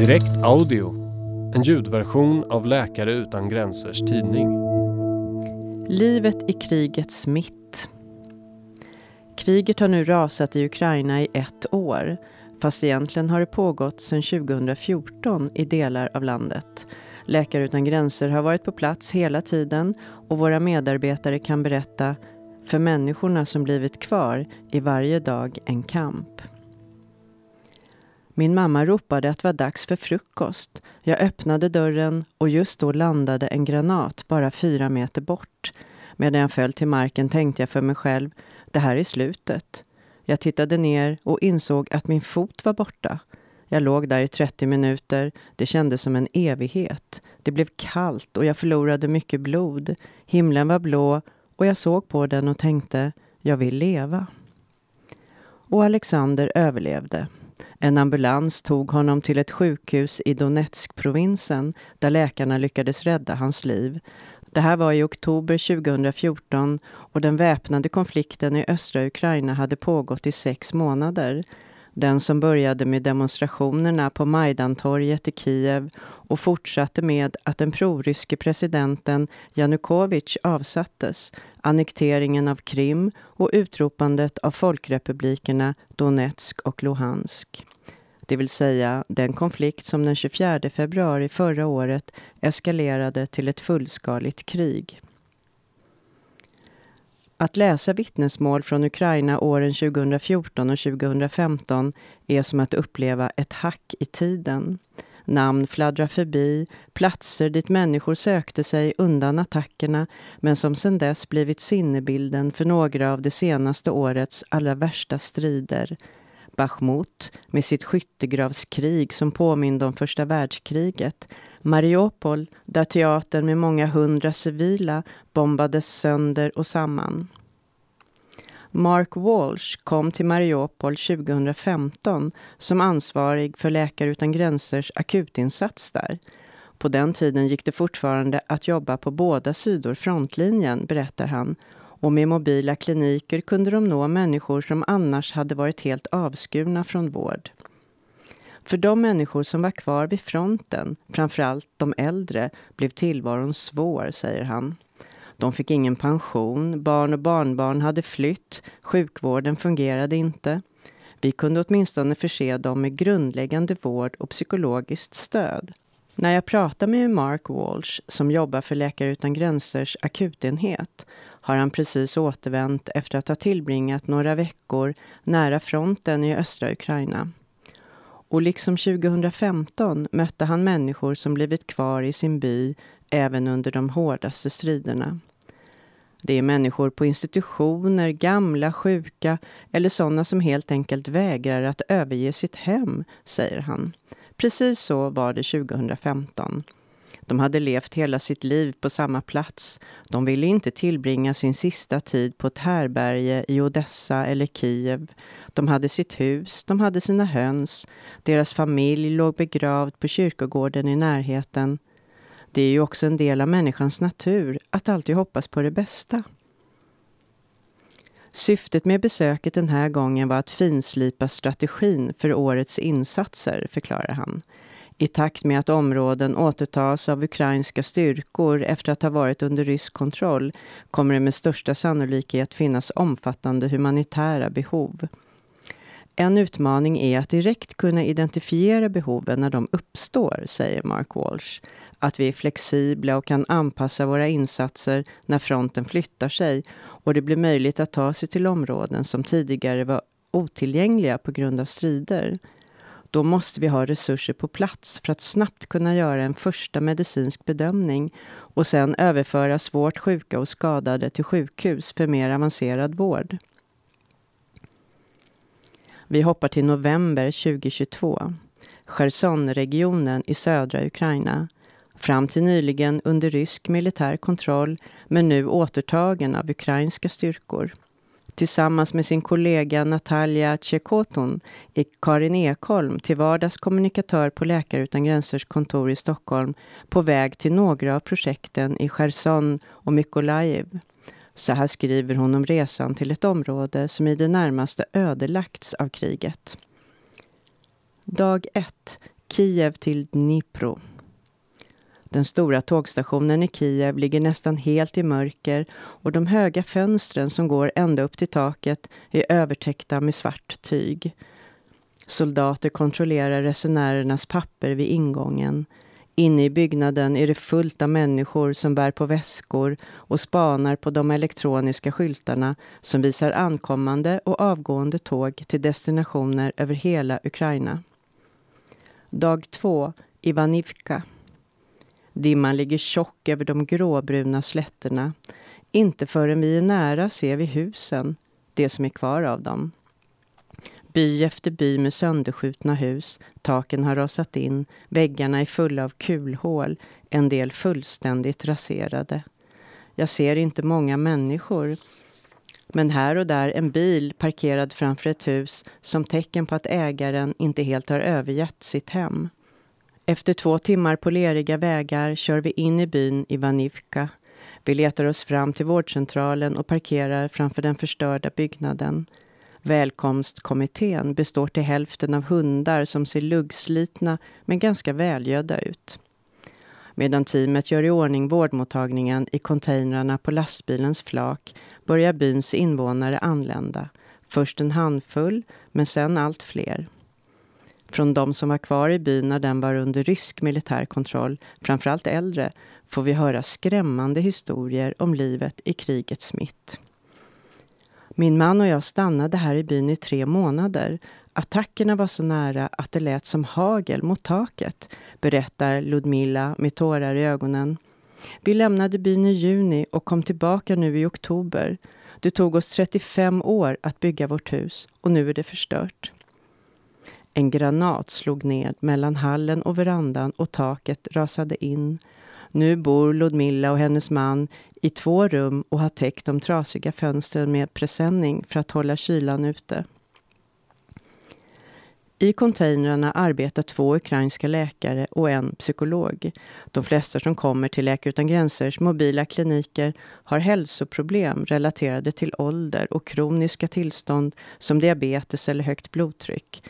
Direkt 0.00 0.44
Audio, 0.44 0.94
en 1.54 1.62
ljudversion 1.62 2.44
av 2.50 2.66
Läkare 2.66 3.12
utan 3.12 3.48
gränsers 3.48 3.98
tidning. 3.98 4.48
Livet 5.88 6.50
i 6.50 6.52
krigets 6.52 7.26
mitt. 7.26 7.88
Kriget 9.36 9.80
har 9.80 9.88
nu 9.88 10.04
rasat 10.04 10.56
i 10.56 10.64
Ukraina 10.64 11.22
i 11.22 11.28
ett 11.34 11.74
år, 11.74 12.16
fast 12.62 12.84
egentligen 12.84 13.30
har 13.30 13.40
det 13.40 13.46
pågått 13.46 14.00
sedan 14.00 14.22
2014 14.22 15.48
i 15.54 15.64
delar 15.64 16.10
av 16.14 16.22
landet. 16.22 16.86
Läkare 17.24 17.64
utan 17.64 17.84
gränser 17.84 18.28
har 18.28 18.42
varit 18.42 18.64
på 18.64 18.72
plats 18.72 19.12
hela 19.12 19.42
tiden 19.42 19.94
och 20.28 20.38
våra 20.38 20.60
medarbetare 20.60 21.38
kan 21.38 21.62
berätta 21.62 22.16
för 22.66 22.78
människorna 22.78 23.44
som 23.44 23.64
blivit 23.64 23.98
kvar 23.98 24.46
i 24.70 24.80
varje 24.80 25.18
dag 25.18 25.58
en 25.64 25.82
kamp. 25.82 26.42
Min 28.40 28.54
mamma 28.54 28.86
ropade 28.86 29.30
att 29.30 29.38
det 29.38 29.48
var 29.48 29.52
dags 29.52 29.86
för 29.86 29.96
frukost. 29.96 30.82
Jag 31.02 31.20
öppnade 31.20 31.68
dörren 31.68 32.24
och 32.38 32.48
just 32.48 32.80
då 32.80 32.92
landade 32.92 33.46
en 33.46 33.64
granat 33.64 34.24
bara 34.28 34.50
fyra 34.50 34.88
meter 34.88 35.20
bort. 35.20 35.72
Medan 36.16 36.40
jag 36.40 36.52
föll 36.52 36.72
till 36.72 36.86
marken 36.86 37.28
tänkte 37.28 37.62
jag 37.62 37.68
för 37.68 37.80
mig 37.80 37.94
själv, 37.94 38.30
det 38.70 38.78
här 38.78 38.96
är 38.96 39.04
slutet. 39.04 39.84
Jag 40.24 40.40
tittade 40.40 40.76
ner 40.76 41.18
och 41.22 41.38
insåg 41.40 41.88
att 41.90 42.08
min 42.08 42.20
fot 42.20 42.64
var 42.64 42.72
borta. 42.72 43.18
Jag 43.68 43.82
låg 43.82 44.08
där 44.08 44.20
i 44.20 44.28
30 44.28 44.66
minuter. 44.66 45.32
Det 45.56 45.66
kändes 45.66 46.02
som 46.02 46.16
en 46.16 46.28
evighet. 46.32 47.22
Det 47.42 47.50
blev 47.50 47.68
kallt 47.76 48.36
och 48.36 48.44
jag 48.44 48.56
förlorade 48.56 49.08
mycket 49.08 49.40
blod. 49.40 49.94
Himlen 50.26 50.68
var 50.68 50.78
blå 50.78 51.20
och 51.56 51.66
jag 51.66 51.76
såg 51.76 52.08
på 52.08 52.26
den 52.26 52.48
och 52.48 52.58
tänkte, 52.58 53.12
jag 53.40 53.56
vill 53.56 53.76
leva. 53.76 54.26
Och 55.68 55.84
Alexander 55.84 56.52
överlevde. 56.54 57.26
En 57.78 57.98
ambulans 57.98 58.62
tog 58.62 58.90
honom 58.90 59.22
till 59.22 59.38
ett 59.38 59.50
sjukhus 59.50 60.22
i 60.24 60.34
Donetsk-provinsen 60.34 61.72
där 61.98 62.10
läkarna 62.10 62.58
lyckades 62.58 63.02
rädda 63.02 63.34
hans 63.34 63.64
liv. 63.64 64.00
Det 64.52 64.60
här 64.60 64.76
var 64.76 64.92
i 64.92 65.02
oktober 65.02 65.76
2014 65.76 66.78
och 66.86 67.20
den 67.20 67.36
väpnade 67.36 67.88
konflikten 67.88 68.56
i 68.56 68.64
östra 68.68 69.06
Ukraina 69.06 69.54
hade 69.54 69.76
pågått 69.76 70.26
i 70.26 70.32
sex 70.32 70.74
månader. 70.74 71.42
Den 71.94 72.20
som 72.20 72.40
började 72.40 72.84
med 72.84 73.02
demonstrationerna 73.02 74.10
på 74.10 74.24
Majdantorget 74.24 75.28
i 75.28 75.32
Kiev 75.32 75.90
och 76.00 76.40
fortsatte 76.40 77.02
med 77.02 77.36
att 77.42 77.58
den 77.58 77.72
proryske 77.72 78.36
presidenten 78.36 79.28
Janukovyč 79.54 80.36
avsattes, 80.42 81.32
annekteringen 81.60 82.48
av 82.48 82.56
Krim 82.56 83.10
och 83.18 83.50
utropandet 83.52 84.38
av 84.38 84.50
folkrepublikerna 84.50 85.74
Donetsk 85.88 86.60
och 86.60 86.82
Luhansk. 86.82 87.66
Det 88.20 88.36
vill 88.36 88.48
säga 88.48 89.04
den 89.08 89.32
konflikt 89.32 89.84
som 89.84 90.04
den 90.04 90.16
24 90.16 90.60
februari 90.70 91.28
förra 91.28 91.66
året 91.66 92.10
eskalerade 92.40 93.26
till 93.26 93.48
ett 93.48 93.60
fullskaligt 93.60 94.46
krig. 94.46 95.00
Att 97.42 97.56
läsa 97.56 97.92
vittnesmål 97.92 98.62
från 98.62 98.84
Ukraina 98.84 99.40
åren 99.40 99.74
2014 99.74 100.70
och 100.70 100.78
2015 100.78 101.92
är 102.26 102.42
som 102.42 102.60
att 102.60 102.74
uppleva 102.74 103.30
ett 103.30 103.52
hack 103.52 103.94
i 104.00 104.04
tiden. 104.04 104.78
Namn 105.24 105.66
fladdrar 105.66 106.06
förbi, 106.06 106.66
platser 106.92 107.50
dit 107.50 107.68
människor 107.68 108.14
sökte 108.14 108.64
sig 108.64 108.94
undan 108.98 109.38
attackerna 109.38 110.06
men 110.38 110.56
som 110.56 110.74
sedan 110.74 110.98
dess 110.98 111.28
blivit 111.28 111.60
sinnebilden 111.60 112.52
för 112.52 112.64
några 112.64 113.12
av 113.12 113.22
det 113.22 113.30
senaste 113.30 113.90
årets 113.90 114.44
allra 114.48 114.74
värsta 114.74 115.18
strider. 115.18 115.96
Bachmut 116.60 117.32
med 117.46 117.64
sitt 117.64 117.84
skyttegravskrig 117.84 119.12
som 119.12 119.32
påminde 119.32 119.86
om 119.86 119.92
första 119.92 120.24
världskriget. 120.24 121.28
Mariupol, 121.62 122.46
där 122.64 122.84
teatern 122.84 123.46
med 123.46 123.58
många 123.58 123.86
hundra 123.86 124.32
civila 124.32 125.02
bombades 125.32 125.86
sönder 125.86 126.58
och 126.58 126.66
samman. 126.66 127.28
Mark 128.70 129.16
Walsh 129.16 129.78
kom 129.84 130.12
till 130.12 130.26
Mariupol 130.26 130.96
2015 130.96 132.30
som 132.58 132.80
ansvarig 132.80 133.58
för 133.58 133.70
Läkare 133.70 134.10
utan 134.10 134.32
gränsers 134.32 134.92
akutinsats 134.94 135.92
där. 135.92 136.18
På 136.78 136.88
den 136.88 137.12
tiden 137.12 137.46
gick 137.46 137.64
det 137.64 137.72
fortfarande 137.72 138.40
att 138.46 138.68
jobba 138.68 138.96
på 138.96 139.10
båda 139.10 139.54
sidor 139.54 139.94
frontlinjen, 139.94 140.86
berättar 140.86 141.26
han. 141.26 141.56
Och 142.00 142.12
med 142.12 142.28
mobila 142.28 142.76
kliniker 142.76 143.40
kunde 143.40 143.70
de 143.70 143.88
nå 143.88 144.08
människor 144.08 144.60
som 144.60 144.84
annars 144.86 145.32
hade 145.32 145.54
varit 145.54 145.80
helt 145.80 146.06
avskurna 146.06 146.84
från 146.84 147.10
vård. 147.10 147.50
För 148.64 148.76
de 148.76 149.00
människor 149.00 149.42
som 149.42 149.62
var 149.62 149.70
kvar 149.70 150.06
vid 150.06 150.20
fronten, 150.20 150.96
framförallt 151.08 151.68
de 151.76 151.94
äldre, 151.96 152.50
blev 152.76 152.88
tillvaron 152.88 153.54
svår, 153.54 154.10
säger 154.10 154.44
han. 154.44 154.74
De 155.36 155.52
fick 155.52 155.70
ingen 155.70 155.96
pension, 155.96 156.82
barn 156.82 157.12
och 157.12 157.18
barnbarn 157.18 157.80
hade 157.80 158.02
flytt, 158.02 158.62
sjukvården 158.82 159.56
fungerade 159.56 160.16
inte. 160.16 160.62
Vi 161.20 161.32
kunde 161.32 161.64
åtminstone 161.68 162.14
förse 162.14 162.58
dem 162.58 162.80
med 162.80 162.96
grundläggande 162.96 163.76
vård 163.82 164.16
och 164.18 164.30
psykologiskt 164.30 165.14
stöd. 165.14 165.72
När 166.16 166.34
jag 166.34 166.44
pratar 166.44 166.86
med 166.86 167.10
Mark 167.10 167.48
Walsh, 167.48 168.00
som 168.08 168.30
jobbar 168.30 168.60
för 168.60 168.74
Läkare 168.74 169.10
utan 169.10 169.32
gränsers 169.32 169.96
akutenhet, 170.02 171.06
har 171.20 171.56
han 171.56 171.70
precis 171.70 172.16
återvänt 172.16 172.88
efter 172.94 173.18
att 173.18 173.28
ha 173.28 173.34
tillbringat 173.34 174.06
några 174.06 174.34
veckor 174.34 174.94
nära 175.22 175.60
fronten 175.60 176.24
i 176.24 176.36
östra 176.36 176.72
Ukraina. 176.72 177.28
Och 178.28 178.42
liksom 178.42 178.76
2015 178.76 180.08
mötte 180.12 180.44
han 180.44 180.64
människor 180.64 181.14
som 181.14 181.34
blivit 181.34 181.66
kvar 181.66 182.02
i 182.02 182.12
sin 182.12 182.40
by 182.40 182.74
även 183.10 183.46
under 183.46 183.70
de 183.70 183.90
hårdaste 183.90 184.50
striderna. 184.50 185.18
Det 186.22 186.34
är 186.34 186.42
människor 186.42 186.90
på 186.90 187.06
institutioner, 187.06 188.10
gamla, 188.10 188.72
sjuka 188.72 189.38
eller 189.72 189.88
sådana 189.88 190.24
som 190.24 190.40
helt 190.40 190.70
enkelt 190.70 191.08
vägrar 191.08 191.62
att 191.62 191.82
överge 191.88 192.32
sitt 192.32 192.56
hem, 192.56 193.04
säger 193.24 193.60
han. 193.60 193.92
Precis 194.40 194.80
så 194.80 195.10
var 195.10 195.32
det 195.32 195.42
2015. 195.42 196.62
De 197.20 197.38
hade 197.38 197.60
levt 197.60 197.94
hela 197.94 198.18
sitt 198.18 198.44
liv 198.44 198.74
på 198.80 198.90
samma 198.90 199.20
plats. 199.20 199.80
De 200.08 200.24
ville 200.24 200.46
inte 200.46 200.70
tillbringa 200.70 201.34
sin 201.34 201.54
sista 201.54 202.00
tid 202.00 202.38
på 202.38 202.46
ett 202.46 202.58
härberge 202.58 203.44
i 203.48 203.60
Odessa 203.60 204.26
eller 204.26 204.46
Kiev. 204.46 205.06
De 205.46 205.68
hade 205.68 205.88
sitt 205.88 206.20
hus, 206.20 206.64
de 206.64 206.80
hade 206.80 207.00
sina 207.00 207.24
höns. 207.24 207.86
Deras 208.22 208.52
familj 208.52 209.10
låg 209.10 209.34
begravd 209.34 209.98
på 209.98 210.08
kyrkogården 210.08 210.88
i 210.88 210.96
närheten. 210.96 211.78
Det 212.52 212.62
är 212.62 212.70
ju 212.70 212.80
också 212.80 213.06
en 213.06 213.16
del 213.16 213.40
av 213.40 213.48
människans 213.48 214.00
natur 214.00 214.58
att 214.70 214.88
alltid 214.88 215.16
hoppas 215.16 215.48
på 215.48 215.62
det 215.62 215.70
bästa. 215.70 216.22
Syftet 218.32 218.84
med 218.84 219.00
besöket 219.00 219.54
den 219.54 219.68
här 219.68 219.88
gången 219.88 220.28
var 220.28 220.36
att 220.36 220.50
finslipa 220.50 221.28
strategin 221.28 222.12
för 222.18 222.34
årets 222.34 222.78
insatser, 222.78 223.66
förklarar 223.70 224.14
han. 224.14 224.42
I 224.98 225.08
takt 225.08 225.44
med 225.44 225.58
att 225.58 225.68
områden 225.68 226.36
återtas 226.36 227.08
av 227.08 227.24
ukrainska 227.24 227.82
styrkor 227.82 228.62
efter 228.62 228.92
att 228.92 229.02
ha 229.02 229.10
varit 229.10 229.42
under 229.42 229.64
rysk 229.64 229.92
kontroll 229.92 230.52
kommer 230.90 231.14
det 231.14 231.20
med 231.20 231.34
största 231.34 231.74
sannolikhet 231.74 232.54
finnas 232.54 232.92
omfattande 232.94 233.68
humanitära 233.68 234.50
behov. 234.50 235.08
En 236.16 236.38
utmaning 236.38 236.98
är 236.98 237.18
att 237.18 237.28
direkt 237.28 237.76
kunna 237.76 238.04
identifiera 238.04 238.88
behoven 238.88 239.40
när 239.40 239.50
de 239.50 239.68
uppstår, 239.72 240.42
säger 240.46 240.82
Mark 240.82 241.14
Walsh. 241.14 241.60
Att 242.02 242.20
vi 242.20 242.28
är 242.28 242.32
flexibla 242.32 243.16
och 243.16 243.24
kan 243.24 243.44
anpassa 243.48 244.06
våra 244.06 244.28
insatser 244.28 245.04
när 245.26 245.38
fronten 245.38 245.84
flyttar 245.84 246.28
sig 246.28 246.62
och 246.78 247.14
det 247.14 247.20
blir 247.20 247.36
möjligt 247.36 247.80
att 247.80 247.92
ta 247.92 248.12
sig 248.12 248.28
till 248.28 248.46
områden 248.46 249.04
som 249.04 249.24
tidigare 249.24 249.84
var 249.84 250.02
otillgängliga 250.30 251.18
på 251.18 251.32
grund 251.32 251.60
av 251.60 251.64
strider. 251.64 252.38
Då 253.10 253.22
måste 253.22 253.60
vi 253.60 253.66
ha 253.66 253.86
resurser 253.86 254.32
på 254.32 254.48
plats 254.48 255.00
för 255.04 255.12
att 255.12 255.20
snabbt 255.20 255.66
kunna 255.66 255.94
göra 255.94 256.22
en 256.22 256.34
första 256.34 256.80
medicinsk 256.80 257.44
bedömning 257.44 258.14
och 258.30 258.66
sen 258.66 258.94
överföra 258.98 259.58
svårt 259.58 259.98
sjuka 259.98 260.38
och 260.38 260.48
skadade 260.48 261.10
till 261.10 261.24
sjukhus 261.24 261.92
för 261.92 262.06
mer 262.06 262.30
avancerad 262.30 262.94
vård. 262.94 263.36
Vi 266.06 266.22
hoppar 266.22 266.48
till 266.48 266.64
november 266.64 267.30
2022. 267.30 268.32
Chersonregionen 268.86 270.22
i 270.26 270.34
södra 270.34 270.86
Ukraina. 270.86 271.48
Fram 272.00 272.28
till 272.28 272.42
nyligen 272.42 273.00
under 273.04 273.30
rysk 273.30 273.68
militär 273.68 274.16
kontroll 274.16 274.78
men 275.08 275.28
nu 275.28 275.46
återtagen 275.46 276.36
av 276.36 276.50
ukrainska 276.50 277.08
styrkor. 277.08 277.72
Tillsammans 278.34 278.94
med 278.94 279.06
sin 279.06 279.22
kollega 279.22 279.84
Natalia 279.84 280.58
Tjekoton 280.60 281.40
är 281.74 281.84
Karin 282.02 282.34
Ekholm 282.34 283.00
till 283.00 283.16
vardags 283.16 283.56
kommunikatör 283.56 284.30
på 284.30 284.44
Läkare 284.44 284.82
utan 284.82 285.04
gränsers 285.04 285.44
kontor 285.44 285.90
i 285.90 285.96
Stockholm 285.96 286.54
på 286.88 287.02
väg 287.02 287.38
till 287.38 287.52
några 287.52 287.96
av 287.96 288.00
projekten 288.00 288.80
i 288.80 288.88
Cherson 288.88 289.58
och 289.66 289.92
Mykolajiv. 289.92 290.78
Så 291.34 291.52
här 291.52 291.66
skriver 291.66 292.14
hon 292.14 292.34
om 292.34 292.44
resan 292.44 292.94
till 292.94 293.10
ett 293.10 293.24
område 293.24 293.88
som 293.88 294.06
i 294.06 294.14
det 294.14 294.28
närmaste 294.28 294.84
ödelagts 294.92 295.74
av 295.74 295.88
kriget. 295.88 296.58
Dag 298.04 298.46
1. 298.54 298.98
Kiev 299.28 299.72
till 299.72 300.06
Dnipro. 300.06 300.78
Den 302.12 302.24
stora 302.24 302.60
tågstationen 302.60 303.42
i 303.42 303.48
Kiev 303.48 303.98
ligger 303.98 304.20
nästan 304.20 304.56
helt 304.56 304.98
i 304.98 305.02
mörker 305.02 305.66
och 305.74 306.12
de 306.12 306.26
höga 306.26 306.62
fönstren 306.62 307.30
som 307.30 307.48
går 307.48 307.72
ända 307.74 308.02
upp 308.02 308.16
till 308.16 308.28
taket 308.28 308.88
är 309.10 309.24
övertäckta 309.28 310.00
med 310.00 310.14
svart 310.14 310.62
tyg. 310.62 311.14
Soldater 312.06 312.68
kontrollerar 312.68 313.42
resenärernas 313.42 314.26
papper 314.26 314.70
vid 314.70 314.88
ingången. 314.88 315.66
Inne 316.14 316.44
i 316.44 316.50
byggnaden 316.50 317.16
är 317.16 317.26
det 317.26 317.34
fullt 317.34 317.82
av 317.82 317.88
människor 317.88 318.52
som 318.52 318.74
bär 318.74 318.90
på 318.90 319.06
väskor 319.06 319.76
och 319.92 320.20
spanar 320.20 320.76
på 320.76 320.90
de 320.90 321.10
elektroniska 321.10 321.92
skyltarna 321.92 322.56
som 322.80 323.02
visar 323.02 323.30
ankommande 323.30 324.20
och 324.24 324.40
avgående 324.40 324.98
tåg 324.98 325.36
till 325.46 325.62
destinationer 325.62 326.52
över 326.56 326.74
hela 326.74 327.20
Ukraina. 327.24 327.82
Dag 329.10 329.50
två, 329.50 329.92
Ivanivka. 330.20 331.02
Dimman 332.20 332.56
ligger 332.56 332.78
tjock 332.78 333.28
över 333.28 333.44
de 333.44 333.66
gråbruna 333.66 334.42
slätterna. 334.42 335.12
Inte 335.72 336.06
förrän 336.06 336.40
vi 336.40 336.56
är 336.56 336.62
nära 336.62 337.08
ser 337.08 337.36
vi 337.36 337.44
husen, 337.44 338.16
det 338.54 338.68
som 338.68 338.84
är 338.84 338.88
kvar 338.88 339.22
av 339.22 339.42
dem. 339.42 339.72
By 340.92 341.24
efter 341.24 341.50
by 341.50 341.78
med 341.78 341.94
sönderskjutna 341.94 342.74
hus, 342.74 343.20
taken 343.42 343.84
har 343.84 343.96
rasat 343.96 344.36
in, 344.36 344.66
väggarna 344.88 345.40
är 345.40 345.44
fulla 345.44 345.84
av 345.84 345.88
kulhål, 345.88 346.76
en 347.10 347.28
del 347.28 347.52
fullständigt 347.52 348.44
raserade. 348.44 349.22
Jag 349.94 350.08
ser 350.08 350.36
inte 350.36 350.62
många 350.62 350.96
människor, 350.96 351.76
men 352.68 352.90
här 352.90 353.16
och 353.16 353.26
där 353.26 353.48
en 353.48 353.70
bil 353.70 354.14
parkerad 354.18 354.72
framför 354.72 355.10
ett 355.10 355.26
hus 355.26 355.64
som 355.80 356.04
tecken 356.04 356.46
på 356.46 356.54
att 356.54 356.66
ägaren 356.66 357.34
inte 357.38 357.62
helt 357.62 357.88
har 357.88 358.00
övergett 358.00 358.62
sitt 358.62 358.90
hem. 358.90 359.28
Efter 360.10 360.32
två 360.34 360.58
timmar 360.58 360.96
på 360.96 361.10
leriga 361.10 361.56
vägar 361.56 362.14
kör 362.14 362.40
vi 362.40 362.50
in 362.50 362.80
i 362.80 362.86
byn 362.86 363.26
Ivanivka. 363.28 364.08
Vi 364.64 364.74
letar 364.74 365.04
oss 365.04 365.24
fram 365.24 365.52
till 365.52 365.66
vårdcentralen 365.66 366.56
och 366.56 366.66
parkerar 366.66 367.28
framför 367.28 367.62
den 367.62 367.74
förstörda 367.74 368.30
byggnaden. 368.36 369.06
Välkomstkommittén 369.62 371.14
består 371.14 371.46
till 371.46 371.62
hälften 371.62 372.14
av 372.14 372.24
hundar 372.24 372.84
som 372.84 373.06
ser 373.06 373.20
luggslitna 373.20 374.18
men 374.44 374.58
ganska 374.58 374.92
välgödda 374.92 375.58
ut. 375.58 375.98
Medan 376.94 377.24
teamet 377.24 377.70
gör 377.70 377.82
i 377.82 377.90
ordning 377.90 378.28
vårdmottagningen 378.28 379.26
i 379.32 379.38
containrarna 379.38 380.18
på 380.18 380.30
lastbilens 380.30 381.02
flak 381.02 381.54
börjar 381.84 382.12
byns 382.12 382.54
invånare 382.54 383.18
anlända. 383.18 383.88
Först 384.32 384.60
en 384.60 384.70
handfull, 384.70 385.42
men 385.72 385.86
sen 385.86 386.18
allt 386.18 386.42
fler. 386.42 386.88
Från 387.90 388.14
de 388.14 388.32
som 388.32 388.48
var 388.48 388.58
kvar 388.58 388.90
i 388.90 388.98
byn 388.98 389.28
när 389.28 389.38
den 389.38 389.60
var 389.60 389.74
under 389.74 390.02
rysk 390.02 390.42
militär 390.42 390.84
kontroll, 390.84 391.38
framförallt 391.60 392.06
äldre, 392.06 392.52
får 392.88 393.02
vi 393.02 393.12
höra 393.12 393.42
skrämmande 393.42 394.20
historier 394.20 394.94
om 394.98 395.14
livet 395.14 395.60
i 395.64 395.72
krigets 395.72 396.34
mitt. 396.34 396.80
Min 398.10 398.38
man 398.38 398.60
och 398.60 398.66
jag 398.66 398.84
stannade 398.84 399.36
här 399.36 399.54
i 399.54 399.64
byn 399.64 399.90
i 399.90 399.96
tre 399.96 400.26
månader. 400.26 400.98
Attackerna 401.32 401.96
var 401.96 402.06
så 402.06 402.22
nära 402.22 402.68
att 402.72 402.92
det 402.92 403.00
lät 403.00 403.26
som 403.26 403.44
hagel 403.44 404.02
mot 404.02 404.22
taket, 404.22 404.88
berättar 405.20 405.80
Ludmila 405.80 406.54
med 406.58 406.74
tårar 406.74 407.14
i 407.14 407.24
ögonen. 407.24 407.76
Vi 408.40 408.54
lämnade 408.54 408.98
byn 408.98 409.24
i 409.24 409.32
juni 409.32 409.86
och 409.92 410.04
kom 410.04 410.22
tillbaka 410.22 410.76
nu 410.76 410.98
i 410.98 411.06
oktober. 411.06 411.78
Det 412.20 412.30
tog 412.30 412.54
oss 412.54 412.70
35 412.70 413.42
år 413.42 413.76
att 413.82 414.00
bygga 414.00 414.26
vårt 414.26 414.52
hus 414.52 414.88
och 415.00 415.10
nu 415.10 415.30
är 415.30 415.34
det 415.34 415.42
förstört. 415.42 416.12
En 417.34 417.50
granat 417.50 418.10
slog 418.10 418.44
ned 418.44 418.74
mellan 418.80 419.16
hallen 419.16 419.62
och 419.62 419.78
verandan 419.78 420.30
och 420.36 420.52
taket 420.52 421.08
rasade 421.10 421.64
in. 421.64 421.98
Nu 422.50 422.76
bor 422.76 423.14
Ludmilla 423.14 423.72
och 423.72 423.78
hennes 423.78 424.10
man 424.10 424.48
i 424.82 424.90
två 424.90 425.28
rum 425.28 425.64
och 425.68 425.80
har 425.80 425.88
täckt 425.88 426.26
de 426.26 426.40
trasiga 426.40 426.92
fönstren 426.92 427.52
med 427.52 427.74
presenning 427.74 428.44
för 428.48 428.60
att 428.60 428.70
hålla 428.70 428.96
kylan 428.96 429.44
ute. 429.44 429.84
I 432.22 432.32
containrarna 432.32 433.12
arbetar 433.12 433.62
två 433.62 433.96
ukrainska 433.96 434.48
läkare 434.48 435.06
och 435.10 435.30
en 435.30 435.54
psykolog. 435.58 436.30
De 436.70 436.84
flesta 436.84 437.20
som 437.20 437.34
kommer 437.34 437.68
till 437.68 437.84
Läkare 437.84 438.10
utan 438.10 438.26
gränsers 438.26 438.80
mobila 438.80 439.24
kliniker 439.24 439.94
har 440.00 440.38
hälsoproblem 440.38 441.44
relaterade 441.44 442.12
till 442.12 442.34
ålder 442.38 442.92
och 442.92 443.06
kroniska 443.06 443.68
tillstånd 443.68 444.36
som 444.58 444.80
diabetes 444.80 445.48
eller 445.48 445.64
högt 445.64 445.90
blodtryck. 445.90 446.62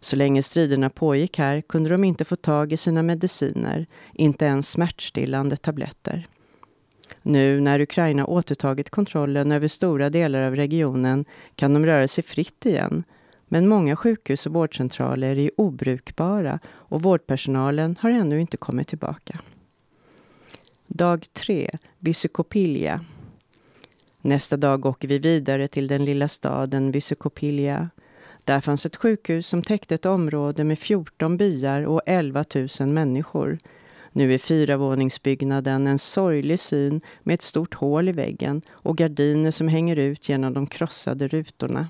Så 0.00 0.16
länge 0.16 0.42
striderna 0.42 0.90
pågick 0.90 1.38
här 1.38 1.60
kunde 1.60 1.90
de 1.90 2.04
inte 2.04 2.24
få 2.24 2.36
tag 2.36 2.72
i 2.72 2.76
sina 2.76 3.02
mediciner, 3.02 3.86
inte 4.12 4.44
ens 4.44 4.70
smärtstillande 4.70 5.56
tabletter. 5.56 6.26
Nu 7.22 7.60
när 7.60 7.80
Ukraina 7.80 8.26
återtagit 8.26 8.90
kontrollen 8.90 9.52
över 9.52 9.68
stora 9.68 10.10
delar 10.10 10.42
av 10.42 10.56
regionen 10.56 11.24
kan 11.54 11.74
de 11.74 11.86
röra 11.86 12.08
sig 12.08 12.24
fritt 12.24 12.66
igen. 12.66 13.04
Men 13.48 13.68
många 13.68 13.96
sjukhus 13.96 14.46
och 14.46 14.52
vårdcentraler 14.52 15.38
är 15.38 15.50
obrukbara 15.56 16.58
och 16.66 17.02
vårdpersonalen 17.02 17.96
har 18.00 18.10
ännu 18.10 18.40
inte 18.40 18.56
kommit 18.56 18.88
tillbaka. 18.88 19.40
Dag 20.86 21.26
3, 21.32 21.70
Vysykopilja. 21.98 23.04
Nästa 24.20 24.56
dag 24.56 24.86
åker 24.86 25.08
vi 25.08 25.18
vidare 25.18 25.68
till 25.68 25.88
den 25.88 26.04
lilla 26.04 26.28
staden 26.28 26.92
Vysykopilja. 26.92 27.90
Där 28.46 28.60
fanns 28.60 28.86
ett 28.86 28.96
sjukhus 28.96 29.48
som 29.48 29.62
täckte 29.62 29.94
ett 29.94 30.06
område 30.06 30.64
med 30.64 30.78
14 30.78 31.36
byar 31.36 31.82
och 31.82 32.00
11 32.06 32.44
000 32.54 32.68
människor. 32.92 33.58
Nu 34.12 34.34
är 34.34 34.38
fyravåningsbyggnaden 34.38 35.86
en 35.86 35.98
sorglig 35.98 36.60
syn 36.60 37.00
med 37.22 37.34
ett 37.34 37.42
stort 37.42 37.74
hål 37.74 38.08
i 38.08 38.12
väggen 38.12 38.62
och 38.68 38.96
gardiner 38.96 39.50
som 39.50 39.68
hänger 39.68 39.96
ut 39.96 40.28
genom 40.28 40.54
de 40.54 40.66
krossade 40.66 41.28
rutorna. 41.28 41.88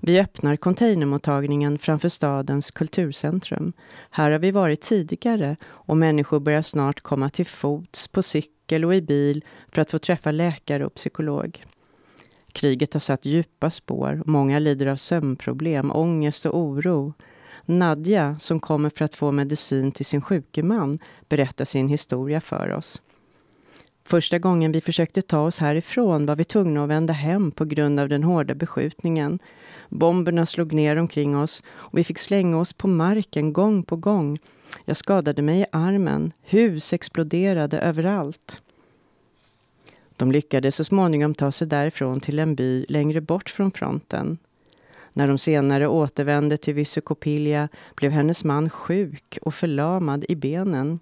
Vi 0.00 0.20
öppnar 0.20 0.56
containermottagningen 0.56 1.78
framför 1.78 2.08
stadens 2.08 2.70
kulturcentrum. 2.70 3.72
Här 4.10 4.30
har 4.30 4.38
vi 4.38 4.50
varit 4.50 4.80
tidigare 4.80 5.56
och 5.64 5.96
människor 5.96 6.40
börjar 6.40 6.62
snart 6.62 7.00
komma 7.00 7.28
till 7.28 7.46
fots, 7.46 8.08
på 8.08 8.22
cykel 8.22 8.84
och 8.84 8.94
i 8.94 9.02
bil 9.02 9.44
för 9.72 9.82
att 9.82 9.90
få 9.90 9.98
träffa 9.98 10.30
läkare 10.30 10.86
och 10.86 10.94
psykolog. 10.94 11.64
Kriget 12.52 12.92
har 12.92 13.00
satt 13.00 13.24
djupa 13.24 13.70
spår. 13.70 14.22
Många 14.26 14.58
lider 14.58 14.86
av 14.86 14.96
sömnproblem, 14.96 15.92
ångest 15.92 16.46
och 16.46 16.58
oro. 16.58 17.14
Nadja, 17.64 18.36
som 18.38 18.60
kommer 18.60 18.90
för 18.90 19.04
att 19.04 19.14
få 19.14 19.32
medicin 19.32 19.92
till 19.92 20.06
sin 20.06 20.22
sjuke 20.22 20.62
man, 20.62 20.98
berättar 21.28 21.64
sin 21.64 21.88
historia 21.88 22.40
för 22.40 22.70
oss. 22.70 23.02
Första 24.04 24.38
gången 24.38 24.72
vi 24.72 24.80
försökte 24.80 25.22
ta 25.22 25.40
oss 25.40 25.58
härifrån 25.58 26.26
var 26.26 26.36
vi 26.36 26.44
tvungna 26.44 26.82
att 26.82 26.90
vända 26.90 27.12
hem 27.12 27.50
på 27.50 27.64
grund 27.64 28.00
av 28.00 28.08
den 28.08 28.22
hårda 28.22 28.54
beskjutningen. 28.54 29.38
Bomberna 29.88 30.46
slog 30.46 30.72
ner 30.72 30.96
omkring 30.96 31.36
oss 31.36 31.62
och 31.68 31.98
vi 31.98 32.04
fick 32.04 32.18
slänga 32.18 32.58
oss 32.58 32.72
på 32.72 32.88
marken 32.88 33.52
gång 33.52 33.82
på 33.82 33.96
gång. 33.96 34.38
Jag 34.84 34.96
skadade 34.96 35.42
mig 35.42 35.60
i 35.60 35.66
armen. 35.72 36.32
Hus 36.42 36.92
exploderade 36.92 37.80
överallt. 37.80 38.62
De 40.16 40.32
lyckades 40.32 40.76
så 40.76 40.84
småningom 40.84 41.34
ta 41.34 41.52
sig 41.52 41.66
därifrån 41.66 42.20
till 42.20 42.38
en 42.38 42.54
by 42.54 42.86
längre 42.88 43.20
bort 43.20 43.50
från 43.50 43.70
fronten. 43.70 44.38
När 45.12 45.28
de 45.28 45.38
senare 45.38 45.88
återvände 45.88 46.56
till 46.56 46.74
Vysokopilja 46.74 47.68
blev 47.94 48.12
hennes 48.12 48.44
man 48.44 48.70
sjuk 48.70 49.38
och 49.42 49.54
förlamad 49.54 50.24
i 50.28 50.34
benen. 50.34 51.00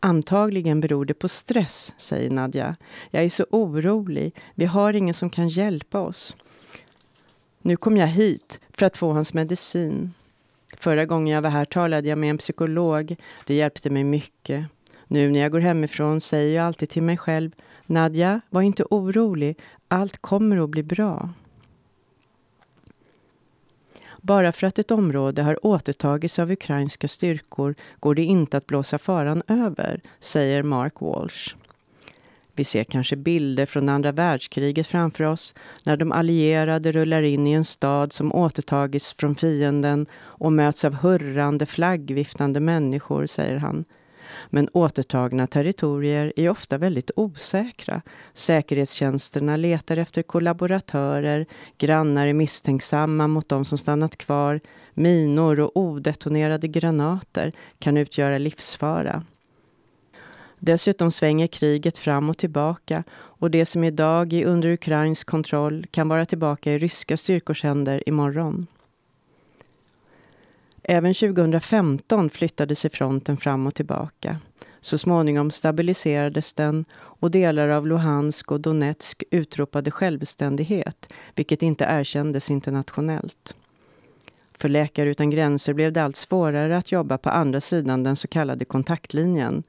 Antagligen 0.00 0.80
beror 0.80 1.04
det 1.04 1.14
på 1.14 1.28
stress, 1.28 1.94
säger 1.96 2.30
Nadja. 2.30 2.76
Jag 3.10 3.24
är 3.24 3.28
så 3.28 3.46
orolig. 3.50 4.34
Vi 4.54 4.64
har 4.64 4.92
ingen 4.92 5.14
som 5.14 5.30
kan 5.30 5.48
hjälpa 5.48 6.00
oss. 6.00 6.36
Nu 7.62 7.76
kom 7.76 7.96
jag 7.96 8.06
hit 8.06 8.60
för 8.70 8.86
att 8.86 8.96
få 8.96 9.12
hans 9.12 9.34
medicin. 9.34 10.12
Förra 10.76 11.04
gången 11.04 11.34
jag 11.34 11.42
var 11.42 11.50
här 11.50 11.64
talade 11.64 12.08
jag 12.08 12.18
med 12.18 12.30
en 12.30 12.38
psykolog. 12.38 13.16
Det 13.46 13.54
hjälpte 13.54 13.90
mig 13.90 14.04
mycket. 14.04 14.64
Nu 15.06 15.30
när 15.30 15.40
jag 15.40 15.52
går 15.52 15.60
hemifrån 15.60 16.20
säger 16.20 16.56
jag 16.56 16.66
alltid 16.66 16.88
till 16.88 17.02
mig 17.02 17.16
själv 17.16 17.50
Nadja, 17.88 18.40
var 18.50 18.62
inte 18.62 18.84
orolig. 18.90 19.58
Allt 19.88 20.18
kommer 20.18 20.64
att 20.64 20.70
bli 20.70 20.82
bra. 20.82 21.30
Bara 24.22 24.52
för 24.52 24.66
att 24.66 24.78
ett 24.78 24.90
område 24.90 25.42
har 25.42 25.66
återtagits 25.66 26.38
av 26.38 26.50
ukrainska 26.50 27.08
styrkor 27.08 27.74
går 28.00 28.14
det 28.14 28.22
inte 28.22 28.56
att 28.56 28.66
blåsa 28.66 28.98
faran 28.98 29.42
över, 29.48 30.00
säger 30.20 30.62
Mark 30.62 31.00
Walsh. 31.00 31.54
Vi 32.58 32.64
ser 32.64 32.84
kanske 32.84 33.16
bilder 33.16 33.66
från 33.66 33.88
andra 33.88 34.12
världskriget 34.12 34.86
framför 34.86 35.24
oss 35.24 35.54
när 35.84 35.96
de 35.96 36.12
allierade 36.12 36.92
rullar 36.92 37.22
in 37.22 37.46
i 37.46 37.52
en 37.52 37.64
stad 37.64 38.12
som 38.12 38.34
återtagits 38.34 39.12
från 39.12 39.34
fienden 39.34 40.06
och 40.14 40.52
möts 40.52 40.84
av 40.84 40.94
hurrande, 40.94 41.66
flaggviftande 41.66 42.60
människor, 42.60 43.26
säger 43.26 43.56
han. 43.56 43.84
Men 44.50 44.68
återtagna 44.72 45.46
territorier 45.46 46.32
är 46.36 46.48
ofta 46.48 46.78
väldigt 46.78 47.10
osäkra. 47.16 48.02
Säkerhetstjänsterna 48.32 49.56
letar 49.56 49.96
efter 49.96 50.22
kollaboratörer, 50.22 51.46
grannar 51.78 52.26
är 52.26 52.32
misstänksamma 52.32 53.26
mot 53.26 53.48
de 53.48 53.64
som 53.64 53.78
stannat 53.78 54.16
kvar, 54.16 54.60
minor 54.94 55.60
och 55.60 55.76
odetonerade 55.76 56.68
granater 56.68 57.52
kan 57.78 57.96
utgöra 57.96 58.38
livsfara. 58.38 59.22
Dessutom 60.58 61.10
svänger 61.10 61.46
kriget 61.46 61.98
fram 61.98 62.30
och 62.30 62.38
tillbaka 62.38 63.04
och 63.12 63.50
det 63.50 63.66
som 63.66 63.84
idag 63.84 64.32
är 64.32 64.46
under 64.46 64.68
ukrainsk 64.68 65.26
kontroll 65.26 65.86
kan 65.90 66.08
vara 66.08 66.26
tillbaka 66.26 66.72
i 66.72 66.78
ryska 66.78 67.16
styrkors 67.16 67.62
händer 67.62 68.08
imorgon. 68.08 68.66
Även 70.90 71.14
2015 71.14 72.30
flyttade 72.30 72.74
sig 72.74 72.90
fronten 72.90 73.36
fram 73.36 73.66
och 73.66 73.74
tillbaka. 73.74 74.36
Så 74.80 74.98
småningom 74.98 75.50
stabiliserades 75.50 76.54
den 76.54 76.84
och 76.94 77.30
delar 77.30 77.68
av 77.68 77.86
Luhansk 77.86 78.52
och 78.52 78.60
Donetsk 78.60 79.24
utropade 79.30 79.90
självständighet, 79.90 81.12
vilket 81.34 81.62
inte 81.62 81.84
erkändes 81.84 82.50
internationellt. 82.50 83.54
För 84.58 84.68
Läkare 84.68 85.10
utan 85.10 85.30
gränser 85.30 85.72
blev 85.72 85.92
det 85.92 86.02
allt 86.02 86.16
svårare 86.16 86.76
att 86.76 86.92
jobba 86.92 87.18
på 87.18 87.30
andra 87.30 87.60
sidan 87.60 88.02
den 88.02 88.16
så 88.16 88.28
kallade 88.28 88.64
kontaktlinjen 88.64 89.62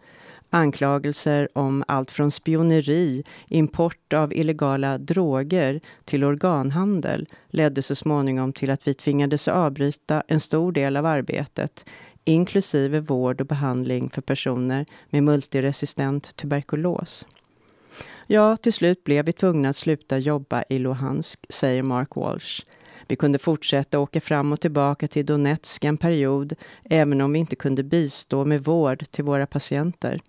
Anklagelser 0.50 1.50
om 1.53 1.84
allt 1.88 2.12
från 2.12 2.32
spioneri, 2.32 3.24
import 3.48 4.13
av 4.13 4.34
illegala 4.34 4.98
droger 4.98 5.82
till 6.06 6.24
organhandel 6.24 7.27
ledde 7.50 7.82
så 7.82 7.96
småningom 7.96 8.53
till 8.53 8.72
att 8.72 8.88
vi 8.88 8.94
tvingades 8.94 9.48
avbryta 9.48 10.24
en 10.27 10.39
stor 10.39 10.72
del 10.72 10.98
av 10.98 11.06
arbetet 11.06 11.86
inklusive 12.29 13.00
vård 13.00 13.41
och 13.41 13.48
behandling 13.48 14.10
för 14.10 14.22
personer 14.22 14.86
med 15.10 15.24
multiresistent 15.24 16.36
tuberkulos. 16.36 17.25
Ja, 18.27 18.58
till 18.58 18.74
slut 18.74 19.03
blev 19.03 19.25
vi 19.25 19.32
tvungna 19.32 19.70
att 19.70 19.75
sluta 19.75 20.18
jobba 20.18 20.63
i 20.70 20.79
Luhansk, 20.79 21.46
säger 21.50 21.84
Mark 21.84 22.15
Walsh. 22.15 22.65
Vi 23.08 23.15
kunde 23.15 23.39
fortsätta 23.39 24.00
åka 24.00 24.22
fram 24.22 24.53
och 24.53 24.62
tillbaka 24.62 25.08
till 25.08 25.25
Donetsk 25.25 25.84
en 25.84 25.98
period, 25.98 26.53
även 26.84 27.22
om 27.22 27.34
vi 27.34 27.39
inte 27.39 27.56
kunde 27.56 27.84
bistå 27.84 28.46
med 28.46 28.63
vård 28.63 29.06
till 29.12 29.24
våra 29.24 29.46
patienter. 29.46 30.22